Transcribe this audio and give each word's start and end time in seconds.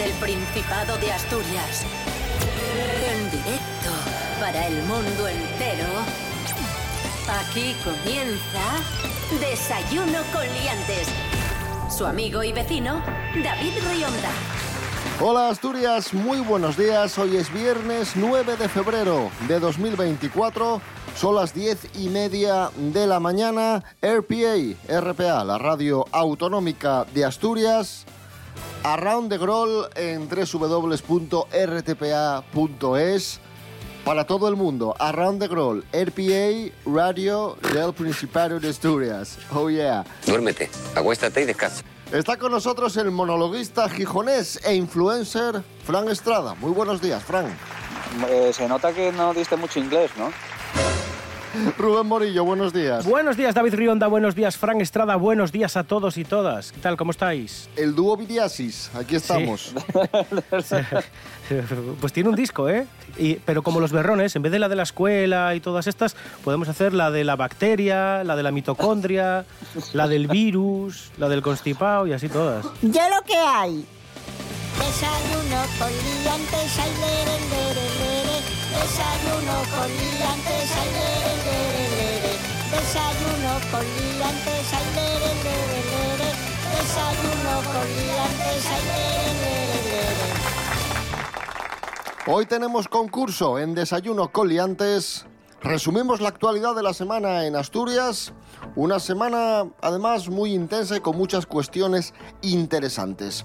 desde 0.00 0.12
el 0.12 0.18
Principado 0.18 0.96
de 0.98 1.12
Asturias. 1.12 1.84
En 3.12 3.30
directo 3.30 3.90
para 4.38 4.66
el 4.66 4.82
mundo 4.84 5.28
entero. 5.28 5.86
Aquí 7.40 7.74
comienza 7.84 8.80
Desayuno 9.40 10.20
con 10.32 10.42
Liantes. 10.42 11.08
Su 11.90 12.06
amigo 12.06 12.42
y 12.42 12.52
vecino, 12.52 13.02
David 13.42 13.72
Rionda. 13.90 14.30
Hola 15.20 15.50
Asturias, 15.50 16.14
muy 16.14 16.40
buenos 16.40 16.76
días. 16.76 17.18
Hoy 17.18 17.36
es 17.36 17.52
viernes 17.52 18.12
9 18.14 18.56
de 18.56 18.68
febrero 18.68 19.30
de 19.48 19.60
2024. 19.60 20.80
Son 21.16 21.34
las 21.34 21.52
10 21.52 21.98
y 21.98 22.08
media 22.08 22.70
de 22.76 23.06
la 23.06 23.20
mañana. 23.20 23.84
RPA, 24.00 25.00
RPA, 25.00 25.44
la 25.44 25.58
radio 25.58 26.06
autonómica 26.12 27.04
de 27.12 27.24
Asturias. 27.24 28.06
Around 28.82 29.30
the 29.30 29.38
Groll 29.38 29.88
en 29.94 30.26
www.rtpa.es 30.28 31.40
para 34.04 34.26
todo 34.26 34.48
el 34.48 34.56
mundo. 34.56 34.94
Around 34.98 35.40
the 35.40 35.48
Groll, 35.48 35.84
RPA, 35.92 36.72
radio 36.86 37.58
del 37.74 37.92
Principado 37.92 38.58
de 38.58 38.70
Asturias. 38.70 39.38
Oh 39.54 39.68
yeah. 39.68 40.04
Duérmete, 40.26 40.70
acuéstate 40.94 41.42
y 41.42 41.44
descansa. 41.44 41.84
Está 42.10 42.38
con 42.38 42.52
nosotros 42.52 42.96
el 42.96 43.10
monologuista 43.10 43.86
gijonés 43.88 44.58
e 44.64 44.74
influencer 44.74 45.62
Fran 45.84 46.08
Estrada. 46.08 46.54
Muy 46.54 46.72
buenos 46.72 47.02
días, 47.02 47.22
Fran. 47.22 47.54
Eh, 48.28 48.50
se 48.52 48.66
nota 48.66 48.92
que 48.92 49.12
no 49.12 49.34
diste 49.34 49.56
mucho 49.56 49.78
inglés, 49.78 50.10
¿no? 50.16 50.32
Rubén 51.78 52.06
Morillo, 52.06 52.44
buenos 52.44 52.72
días. 52.72 53.04
Buenos 53.04 53.36
días, 53.36 53.54
David 53.54 53.74
Rionda. 53.74 54.06
Buenos 54.06 54.34
días, 54.34 54.56
Fran 54.56 54.80
Estrada. 54.80 55.16
Buenos 55.16 55.52
días 55.52 55.76
a 55.76 55.84
todos 55.84 56.16
y 56.16 56.24
todas. 56.24 56.72
¿Qué 56.72 56.80
tal? 56.80 56.96
¿Cómo 56.96 57.10
estáis? 57.10 57.68
El 57.76 57.94
dúo 57.94 58.16
Vidiasis, 58.16 58.90
aquí 58.94 59.16
estamos. 59.16 59.74
pues 62.00 62.12
tiene 62.12 62.28
un 62.28 62.36
disco, 62.36 62.68
¿eh? 62.68 62.86
Y, 63.18 63.34
pero 63.36 63.62
como 63.62 63.80
los 63.80 63.92
berrones, 63.92 64.36
en 64.36 64.42
vez 64.42 64.52
de 64.52 64.58
la 64.58 64.68
de 64.68 64.76
la 64.76 64.84
escuela 64.84 65.54
y 65.54 65.60
todas 65.60 65.86
estas, 65.86 66.14
podemos 66.44 66.68
hacer 66.68 66.92
la 66.94 67.10
de 67.10 67.24
la 67.24 67.36
bacteria, 67.36 68.24
la 68.24 68.36
de 68.36 68.42
la 68.42 68.52
mitocondria, 68.52 69.44
la 69.92 70.08
del 70.08 70.28
virus, 70.28 71.10
la 71.18 71.28
del 71.28 71.42
constipado 71.42 72.06
y 72.06 72.12
así 72.12 72.28
todas. 72.28 72.66
Ya 72.82 73.08
lo 73.08 73.22
que 73.22 73.36
hay. 73.36 73.84
Desayuno 74.78 75.62
con 75.78 75.90
liantes, 75.90 76.78
ay, 76.78 76.92
lere, 77.00 77.38
lere, 77.50 77.88
lere. 77.98 78.38
Desayuno 78.70 79.56
con 79.76 79.88
liantes, 79.88 80.70
ay, 80.78 80.88
lere. 80.92 81.19
Desayuno 82.70 83.52
con 83.72 83.82
liantes, 83.82 84.72
ay. 84.72 84.84
Desayuno 86.70 87.54
con 87.72 87.86
liantes, 87.96 88.66
ay. 88.66 89.10
Hoy 92.26 92.46
tenemos 92.46 92.86
concurso 92.86 93.58
en 93.58 93.74
Desayuno 93.74 94.30
Coliantes. 94.30 95.26
Resumimos 95.62 96.20
la 96.20 96.28
actualidad 96.28 96.76
de 96.76 96.84
la 96.84 96.94
semana 96.94 97.44
en 97.44 97.56
Asturias. 97.56 98.32
Una 98.76 99.00
semana 99.00 99.66
además 99.82 100.28
muy 100.28 100.54
intensa 100.54 100.96
y 100.96 101.00
con 101.00 101.16
muchas 101.16 101.46
cuestiones 101.46 102.14
interesantes. 102.40 103.44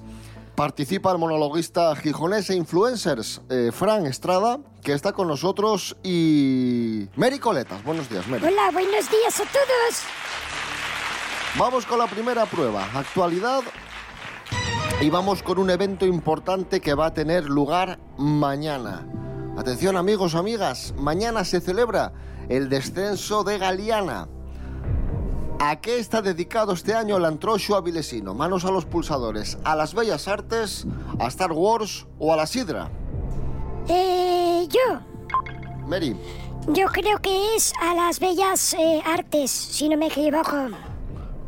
Participa 0.56 1.12
el 1.12 1.18
monologuista 1.18 1.94
gijonés 1.98 2.50
e 2.50 2.56
influencers 2.56 3.42
eh, 3.50 3.72
Fran 3.74 4.06
Estrada, 4.06 4.60
que 4.82 4.94
está 4.94 5.12
con 5.12 5.28
nosotros, 5.28 5.98
y 6.02 7.10
Mary 7.18 7.40
Coletas. 7.40 7.84
Buenos 7.84 8.10
días, 8.10 8.26
Mary. 8.30 8.46
Hola, 8.46 8.72
buenos 8.72 9.12
días 9.12 9.38
a 9.42 9.44
todos. 9.44 10.04
Vamos 11.60 11.86
con 11.86 12.00
la 12.00 12.08
primera 12.08 12.46
prueba. 12.46 12.88
Actualidad. 12.94 13.64
Y 15.02 15.10
vamos 15.10 15.44
con 15.44 15.60
un 15.60 15.70
evento 15.70 16.06
importante 16.06 16.80
que 16.80 16.94
va 16.94 17.08
a 17.08 17.14
tener 17.14 17.50
lugar 17.50 18.00
mañana. 18.18 19.06
Atención 19.58 19.98
amigos, 19.98 20.36
amigas. 20.36 20.94
Mañana 20.98 21.44
se 21.44 21.60
celebra 21.60 22.14
el 22.48 22.70
descenso 22.70 23.44
de 23.44 23.58
Galiana. 23.58 24.30
¿A 25.60 25.78
qué 25.78 26.00
está 26.00 26.22
dedicado 26.22 26.74
este 26.74 26.94
año 26.94 27.18
el 27.18 27.26
antrocho 27.26 27.76
avilesino? 27.76 28.34
Manos 28.34 28.66
a 28.66 28.72
los 28.72 28.86
pulsadores. 28.86 29.58
¿A 29.64 29.76
las 29.76 29.94
bellas 29.94 30.28
artes? 30.28 30.86
¿A 31.20 31.28
Star 31.28 31.52
Wars 31.54 32.06
o 32.20 32.34
a 32.34 32.36
la 32.36 32.46
sidra? 32.46 32.90
Eh, 33.88 34.68
yo. 34.70 35.00
Mary. 35.88 36.16
Yo 36.68 36.88
creo 36.88 37.20
que 37.22 37.56
es 37.56 37.74
a 37.82 37.94
las 37.94 38.20
bellas 38.20 38.74
eh, 38.74 39.02
artes, 39.06 39.52
si 39.52 39.88
no 39.88 39.98
me 39.98 40.08
equivoco. 40.08 40.68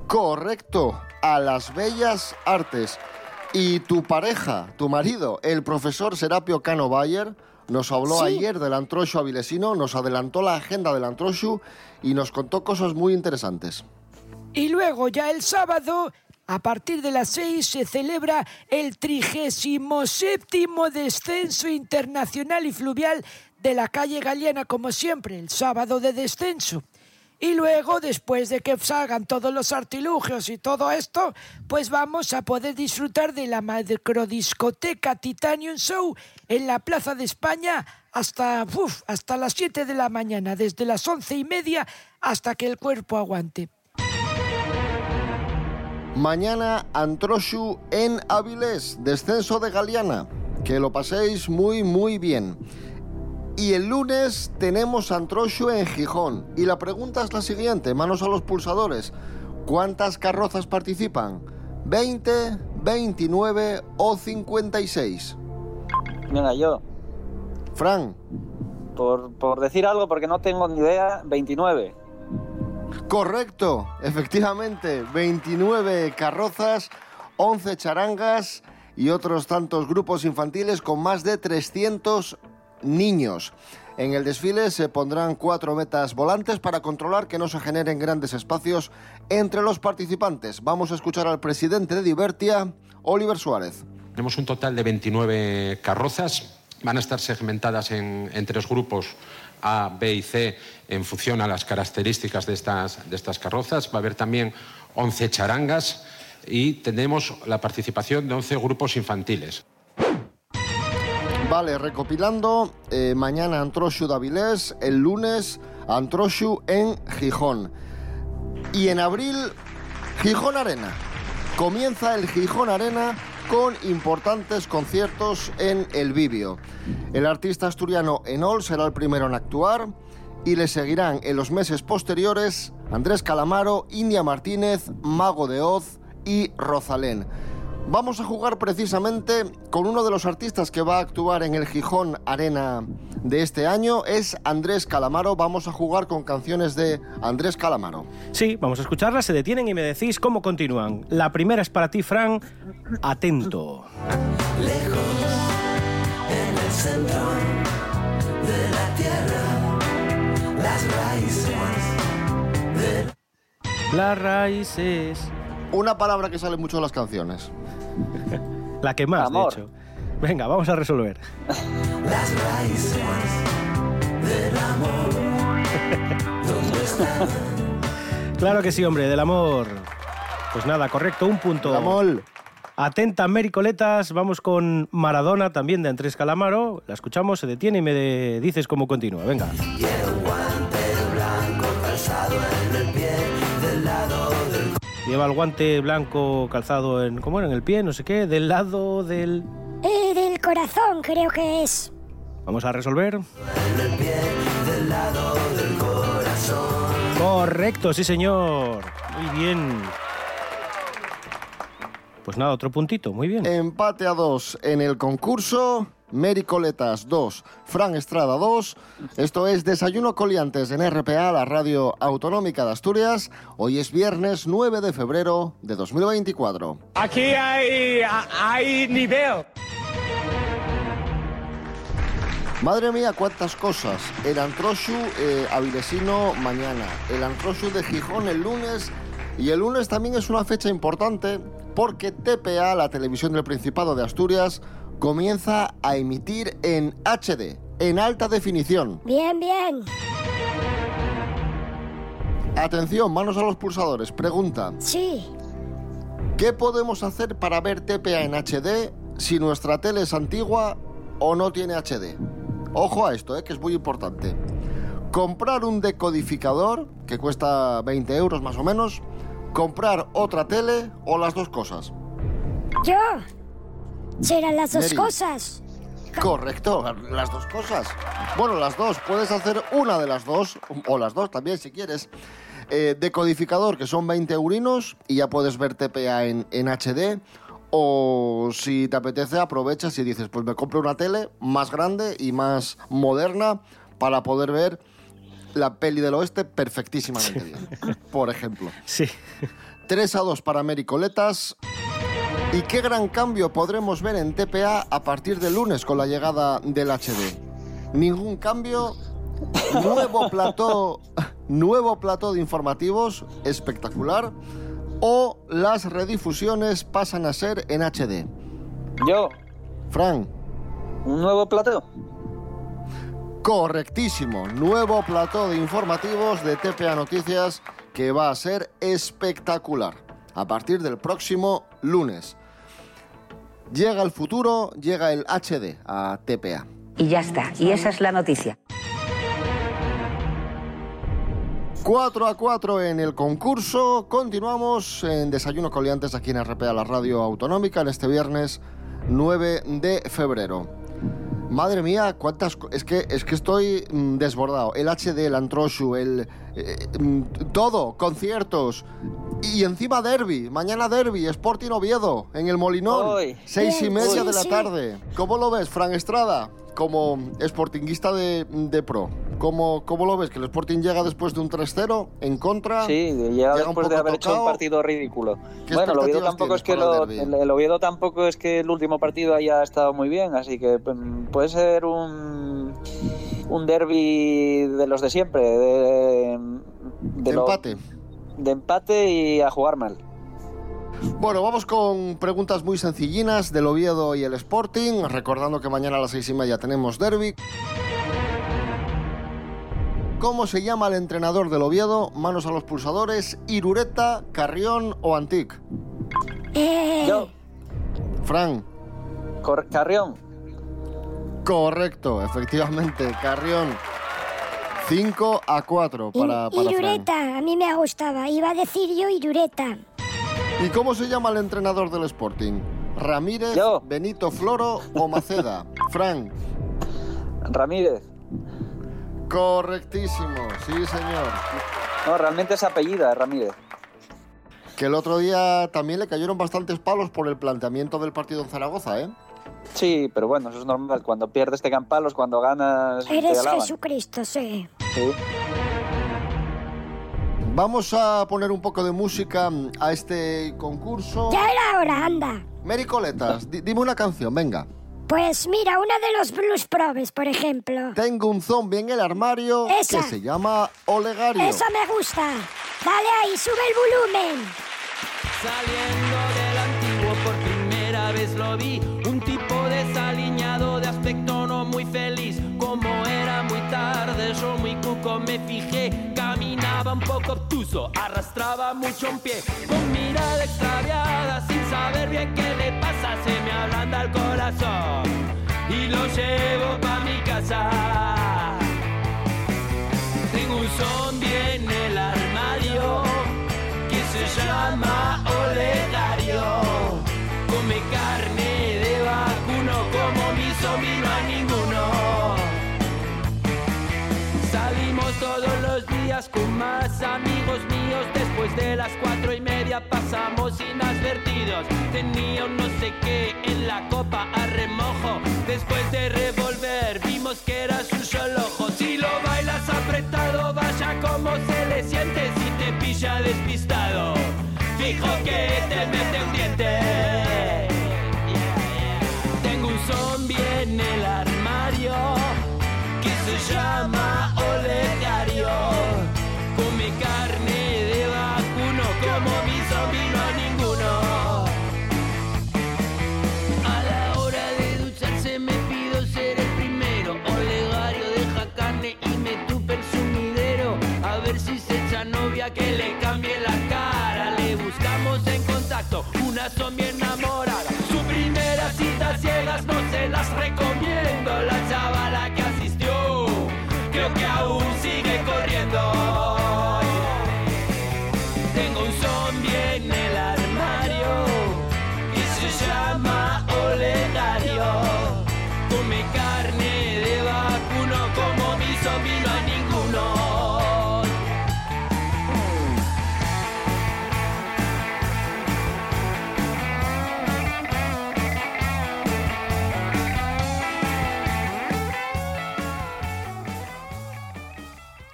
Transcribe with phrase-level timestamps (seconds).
[0.07, 2.97] Correcto, a las bellas artes.
[3.53, 7.35] Y tu pareja, tu marido, el profesor Serapio Cano Bayer,
[7.67, 8.25] nos habló Sí.
[8.37, 11.61] ayer del antrocho avilesino, nos adelantó la agenda del antrocho
[12.03, 13.83] y nos contó cosas muy interesantes.
[14.57, 16.11] Y luego ya el sábado,
[16.47, 23.23] a partir de las seis, se celebra el 37 descenso internacional y fluvial
[23.61, 26.81] de la calle Galiana, como siempre, el sábado de descenso.
[27.39, 31.35] Y luego, después de que salgan todos los artilugios y todo esto,
[31.67, 36.15] pues vamos a poder disfrutar de la macrodiscoteca Titanium Show
[36.47, 38.65] en la Plaza de España hasta,
[39.05, 41.87] hasta las 7 de la mañana, desde las once y media
[42.21, 43.69] hasta que el cuerpo aguante.
[46.17, 50.27] Mañana Antroshu en Avilés, descenso de Galiana.
[50.63, 52.57] Que lo paséis muy, muy bien.
[53.55, 56.43] Y el lunes tenemos Antroshu en Gijón.
[56.57, 59.13] Y la pregunta es la siguiente, manos a los pulsadores.
[59.67, 61.39] ¿Cuántas carrozas participan?
[61.87, 65.37] ¿20, 29 o 56?
[66.31, 66.81] Mira, yo,
[67.75, 68.15] Fran,
[68.95, 72.06] por, por decir algo, porque no tengo ni idea, 29.
[73.07, 76.89] Correcto, efectivamente, 29 carrozas,
[77.37, 78.63] 11 charangas
[78.95, 82.37] y otros tantos grupos infantiles con más de 300
[82.81, 83.53] niños.
[83.97, 88.33] En el desfile se pondrán cuatro metas volantes para controlar que no se generen grandes
[88.33, 88.91] espacios
[89.29, 90.63] entre los participantes.
[90.63, 93.85] Vamos a escuchar al presidente de Divertia, Oliver Suárez.
[94.11, 96.59] Tenemos un total de 29 carrozas.
[96.83, 99.15] Van a estar segmentadas en, en tres grupos,
[99.61, 100.57] A, B y C,
[100.87, 103.89] en función a las características de estas, de estas carrozas.
[103.89, 104.53] Va a haber también
[104.95, 106.03] 11 charangas
[106.45, 109.65] y tenemos la participación de 11 grupos infantiles.
[111.49, 117.71] Vale, recopilando, eh, mañana Antroshu de Avilés, el lunes Antroshu en Gijón.
[118.73, 119.53] Y en abril,
[120.21, 120.93] Gijón Arena.
[121.55, 123.15] Comienza el Gijón Arena
[123.49, 126.57] con importantes conciertos en el Vivio.
[127.13, 129.87] El artista asturiano Enol será el primero en actuar
[130.45, 136.51] y le seguirán en los meses posteriores Andrés Calamaro, India Martínez, Mago de Oz y
[136.57, 137.25] Rosalén.
[137.89, 141.65] Vamos a jugar precisamente con uno de los artistas que va a actuar en el
[141.65, 142.83] Gijón Arena
[143.23, 144.03] de este año.
[144.03, 145.37] Es Andrés Calamaro.
[145.37, 148.05] Vamos a jugar con canciones de Andrés Calamaro.
[148.33, 151.05] Sí, vamos a escucharlas, se detienen y me decís cómo continúan.
[151.07, 152.41] La primera es para ti, Fran.
[153.01, 153.85] Atento.
[156.29, 157.21] en el centro
[158.47, 159.79] de la tierra,
[160.61, 161.55] las raíces
[162.75, 165.31] de Las raíces.
[165.71, 167.51] Una palabra que sale mucho en las canciones.
[168.81, 169.53] La que más, Amor.
[169.53, 169.69] de hecho.
[170.21, 171.19] Venga, vamos a resolver.
[171.47, 172.97] las raíces
[174.23, 175.09] del amor.
[176.47, 177.27] ¿Dónde están?
[178.37, 179.67] Claro que sí, hombre, del amor.
[180.53, 181.75] Pues nada, correcto, un punto.
[181.75, 182.23] Amor.
[182.75, 184.11] Atenta, Mericoletas.
[184.11, 186.83] Vamos con Maradona, también de Andrés Calamaro.
[186.87, 189.23] La escuchamos, se detiene y me de- dices cómo continúa.
[189.23, 189.47] Venga.
[195.07, 197.21] Lleva el guante blanco calzado en.
[197.21, 197.47] ¿Cómo era?
[197.47, 198.27] En el pie, no sé qué.
[198.27, 199.43] Del lado del.
[199.81, 201.93] Eh, del corazón, creo que es.
[202.45, 203.17] Vamos a resolver.
[207.17, 208.83] Correcto, sí señor.
[209.17, 209.81] Muy bien.
[212.25, 213.45] Pues nada, otro puntito, muy bien.
[213.45, 215.87] Empate a dos en el concurso.
[216.11, 218.77] Mericoletas 2, Fran Estrada 2.
[219.17, 223.29] Esto es Desayuno Coliantes en RPA, la radio autonómica de Asturias.
[223.57, 226.77] Hoy es viernes 9 de febrero de 2024.
[226.95, 228.01] Aquí hay,
[228.39, 229.45] hay nivel.
[232.61, 234.01] Madre mía, cuántas cosas.
[234.25, 238.91] El Antroshu eh, avilesino mañana, el Antroshu de Gijón el lunes
[239.37, 241.39] y el lunes también es una fecha importante
[241.75, 244.63] porque TPA, la televisión del Principado de Asturias,
[244.99, 249.01] comienza a emitir en HD, en alta definición.
[249.05, 249.81] Bien, bien.
[252.55, 254.11] Atención, manos a los pulsadores.
[254.11, 255.25] Pregunta, Sí.
[256.37, 260.77] ¿qué podemos hacer para ver TPA en HD si nuestra tele es antigua
[261.19, 262.17] o no tiene HD?
[262.73, 264.35] Ojo a esto, eh, que es muy importante.
[265.11, 269.01] Comprar un decodificador, que cuesta 20 euros más o menos,
[269.53, 271.93] comprar otra tele o las dos cosas.
[272.83, 272.95] Yo.
[274.21, 274.95] Serán las dos Mary.
[274.95, 275.63] cosas.
[276.19, 277.87] Correcto, las dos cosas.
[278.37, 282.09] Bueno, las dos, puedes hacer una de las dos, o las dos también si quieres.
[282.69, 287.19] Eh, decodificador, que son 20 eurinos, y ya puedes ver TPA en, en HD.
[287.69, 292.31] O si te apetece, aprovechas y dices, pues me compro una tele más grande y
[292.31, 293.61] más moderna
[293.99, 294.79] para poder ver
[295.53, 297.67] la peli del oeste perfectísimamente bien.
[298.11, 298.71] Por ejemplo.
[298.85, 299.05] Sí.
[299.87, 301.55] 3 a 2 para Mericoletas.
[302.53, 306.59] ¿Y qué gran cambio podremos ver en TPA a partir del lunes con la llegada
[306.59, 307.37] del HD?
[307.93, 308.95] Ningún cambio.
[309.73, 311.01] Nuevo plató,
[311.47, 314.31] nuevo plató de informativos espectacular.
[315.01, 318.25] O las redifusiones pasan a ser en HD.
[319.07, 319.29] Yo,
[319.91, 320.27] Fran,
[321.05, 321.83] un nuevo plateo.
[323.43, 324.47] correctísimo.
[324.47, 327.61] Nuevo plató de informativos de TPA Noticias
[327.93, 329.93] que va a ser espectacular.
[330.33, 332.36] A partir del próximo lunes.
[333.73, 336.65] Llega el futuro, llega el HD a TPA.
[336.97, 337.51] Y ya está.
[337.59, 338.57] Y esa es la noticia.
[341.83, 344.07] 4 a 4 en el concurso.
[344.09, 348.61] Continuamos en Desayuno Coliantes aquí en RPA, la radio autonómica, en este viernes
[349.07, 350.76] 9 de febrero.
[351.49, 352.55] Madre mía, cuántas...
[352.57, 354.73] co- Es que, es que estoy mm, desbordado.
[354.75, 356.27] El HD, el Antroshu, el...
[356.55, 357.21] eh, mm,
[357.53, 358.83] todo, conciertos.
[359.41, 363.15] Y encima derby, mañana derby, Sporting Oviedo, en el Molinón.
[363.15, 363.37] Uy.
[363.45, 364.49] Seis y media de la sí.
[364.49, 364.97] tarde.
[365.15, 366.49] ¿Cómo lo ves, Fran Estrada?
[366.75, 369.09] Como sportinguista de, de pro.
[369.37, 370.29] ¿Cómo, ¿Cómo lo ves?
[370.29, 372.85] ¿Que el Sporting llega después de un 3-0 en contra?
[372.87, 375.37] Sí, llega después de haber hecho un partido ridículo.
[375.67, 378.69] ¿Qué Bueno, el Oviedo tampoco es que lo, el el, Oviedo tampoco es que el
[378.69, 382.73] último partido haya estado muy bien, así que mm, puede ser un
[383.49, 386.37] un derby de los de siempre, de,
[387.01, 387.77] De lo- empate.
[388.37, 389.97] de empate y a jugar mal.
[391.19, 395.99] Bueno, vamos con preguntas muy sencillinas del Oviedo y el Sporting, recordando que mañana a
[395.99, 397.35] las seis y media tenemos derby.
[400.19, 402.09] ¿Cómo se llama el entrenador del Oviedo?
[402.11, 405.59] Manos a los pulsadores, Irureta, Carrión o Antic.
[406.53, 407.27] Eh, Yo,
[408.23, 408.63] Fran,
[409.43, 410.15] Cor- Carrión,
[411.45, 413.67] correcto, efectivamente, Carrión.
[414.87, 416.71] 5 a 4 y- para, para Fran.
[416.73, 418.27] Irureta, a mí me gustaba.
[418.29, 419.77] Iba a decir yo Irureta.
[420.65, 422.53] ¿Y cómo se llama el entrenador del Sporting?
[422.97, 423.81] ¿Ramírez, Yo.
[423.85, 425.65] Benito Floro o Maceda?
[425.91, 426.31] Fran,
[427.43, 428.01] Ramírez.
[429.29, 431.27] Correctísimo, sí señor.
[432.05, 433.51] No, realmente es apellida, Ramírez.
[434.75, 438.49] Que el otro día también le cayeron bastantes palos por el planteamiento del partido en
[438.49, 439.09] Zaragoza, ¿eh?
[439.73, 441.01] Sí, pero bueno, eso es normal.
[441.03, 443.41] Cuando pierdes te palos, cuando ganas Eres.
[443.47, 444.67] Jesucristo, sí.
[444.93, 445.11] Sí.
[447.55, 451.31] Vamos a poner un poco de música a este concurso.
[451.31, 452.45] Ya era hora, anda.
[452.63, 454.67] Mary Coletas, di- dime una canción, venga.
[455.07, 457.93] Pues mira, una de los Blues Probes, por ejemplo.
[457.95, 459.99] Tengo un zombie en el armario Esa.
[459.99, 461.41] que se llama Olegario.
[461.43, 462.23] Esa me gusta.
[462.83, 464.45] Dale ahí, sube el volumen.
[465.41, 471.85] Saliendo del antiguo por primera vez lo vi Un tipo desaliñado de aspecto no muy
[471.85, 475.86] feliz Como era muy tarde yo muy cuco me fijé
[476.97, 482.71] un poco obtuso, arrastraba mucho un pie Con mirada extraviada sin saber bien qué le
[482.81, 485.03] pasa Se me ablanda el corazón
[485.69, 487.69] y lo llevo pa' mi casa
[490.31, 493.03] Tengo un zombie en el armario
[493.89, 496.43] que se llama Olegario.
[497.49, 498.51] Come carne
[498.83, 501.46] de vacuno como mi zombie no hay
[505.19, 508.05] todos los días con más amigos míos.
[508.13, 511.65] Después de las cuatro y media pasamos inadvertidos.
[511.91, 515.21] Tenía un no sé qué en la copa a remojo.
[515.47, 518.69] Después de revolver vimos que era su solo ojo.
[518.71, 524.13] Si lo bailas apretado, vaya como se le siente si te pilla despistado.
[524.77, 527.06] Fijo que te mete un diente.
[556.37, 556.86] Una zombie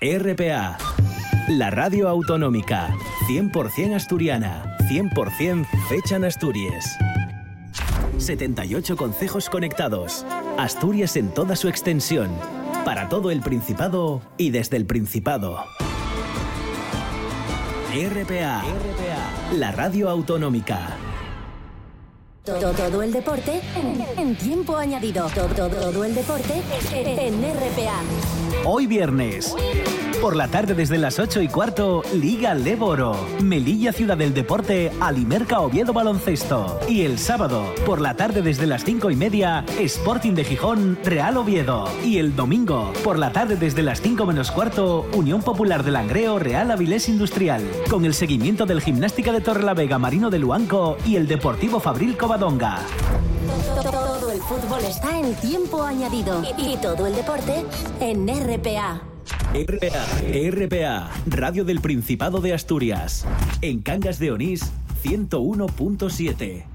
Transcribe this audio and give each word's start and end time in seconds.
RPA, 0.03 0.77
la 1.47 1.69
radio 1.69 2.09
autonómica, 2.09 2.93
100% 3.25 3.95
asturiana, 3.95 4.75
100% 4.89 5.65
fecha 5.87 6.17
en 6.17 6.25
Asturias. 6.25 6.97
78 8.17 8.97
concejos 8.97 9.49
conectados, 9.49 10.25
Asturias 10.57 11.15
en 11.15 11.33
toda 11.33 11.55
su 11.55 11.69
extensión, 11.69 12.31
para 12.83 13.07
todo 13.07 13.31
el 13.31 13.39
Principado 13.39 14.21
y 14.35 14.49
desde 14.49 14.75
el 14.75 14.85
Principado. 14.85 15.63
RPA, 17.93 18.61
la 19.53 19.71
radio 19.71 20.09
autonómica. 20.09 20.97
Todo, 22.43 22.73
todo 22.73 23.01
el 23.03 23.13
deporte 23.13 23.61
en, 23.77 24.19
en 24.19 24.35
tiempo 24.35 24.75
añadido. 24.75 25.29
Todo, 25.33 25.47
todo, 25.47 25.69
todo 25.69 26.03
el 26.03 26.13
deporte 26.13 26.61
en 26.91 27.41
RPA. 27.41 28.01
Hoy 28.65 28.85
viernes. 28.85 29.55
Por 30.23 30.37
la 30.37 30.47
tarde 30.47 30.73
desde 30.73 30.97
las 30.97 31.19
8 31.19 31.41
y 31.41 31.49
cuarto, 31.49 32.01
Liga 32.13 32.53
Leboro. 32.53 33.13
Melilla 33.41 33.91
Ciudad 33.91 34.15
del 34.15 34.33
Deporte, 34.33 34.89
Alimerca 35.01 35.59
Oviedo 35.59 35.91
Baloncesto. 35.91 36.79
Y 36.87 37.01
el 37.01 37.19
sábado, 37.19 37.65
por 37.85 37.99
la 37.99 38.15
tarde 38.15 38.41
desde 38.41 38.65
las 38.65 38.85
5 38.85 39.11
y 39.11 39.17
media, 39.17 39.65
Sporting 39.77 40.31
de 40.31 40.45
Gijón, 40.45 40.97
Real 41.03 41.35
Oviedo. 41.35 41.89
Y 42.05 42.19
el 42.19 42.37
domingo, 42.37 42.93
por 43.03 43.19
la 43.19 43.33
tarde 43.33 43.57
desde 43.57 43.83
las 43.83 43.99
5 43.99 44.25
menos 44.25 44.49
cuarto, 44.49 45.05
Unión 45.13 45.41
Popular 45.41 45.83
de 45.83 45.91
Langreo, 45.91 46.39
Real 46.39 46.71
Avilés 46.71 47.09
Industrial. 47.09 47.61
Con 47.89 48.05
el 48.05 48.13
seguimiento 48.13 48.65
del 48.65 48.79
Gimnástica 48.79 49.33
de 49.33 49.41
Torrelavega, 49.41 49.99
Marino 49.99 50.29
de 50.29 50.39
Luanco 50.39 50.95
y 51.05 51.17
el 51.17 51.27
Deportivo 51.27 51.81
Fabril 51.81 52.15
Covadonga. 52.15 52.79
Todo, 53.75 54.31
el 54.31 54.39
fútbol 54.39 54.85
está 54.85 55.19
en 55.19 55.35
tiempo 55.35 55.83
añadido. 55.83 56.41
Y 56.57 56.77
todo 56.77 57.07
el 57.07 57.13
deporte 57.13 57.65
en 57.99 58.25
RPA. 58.25 59.12
RPA, 59.53 60.03
RPA, 60.49 61.11
Radio 61.27 61.63
del 61.63 61.79
Principado 61.79 62.41
de 62.41 62.55
Asturias. 62.55 63.23
En 63.61 63.83
Cangas 63.83 64.17
de 64.17 64.31
Onís, 64.31 64.73
101.7. 65.03 66.65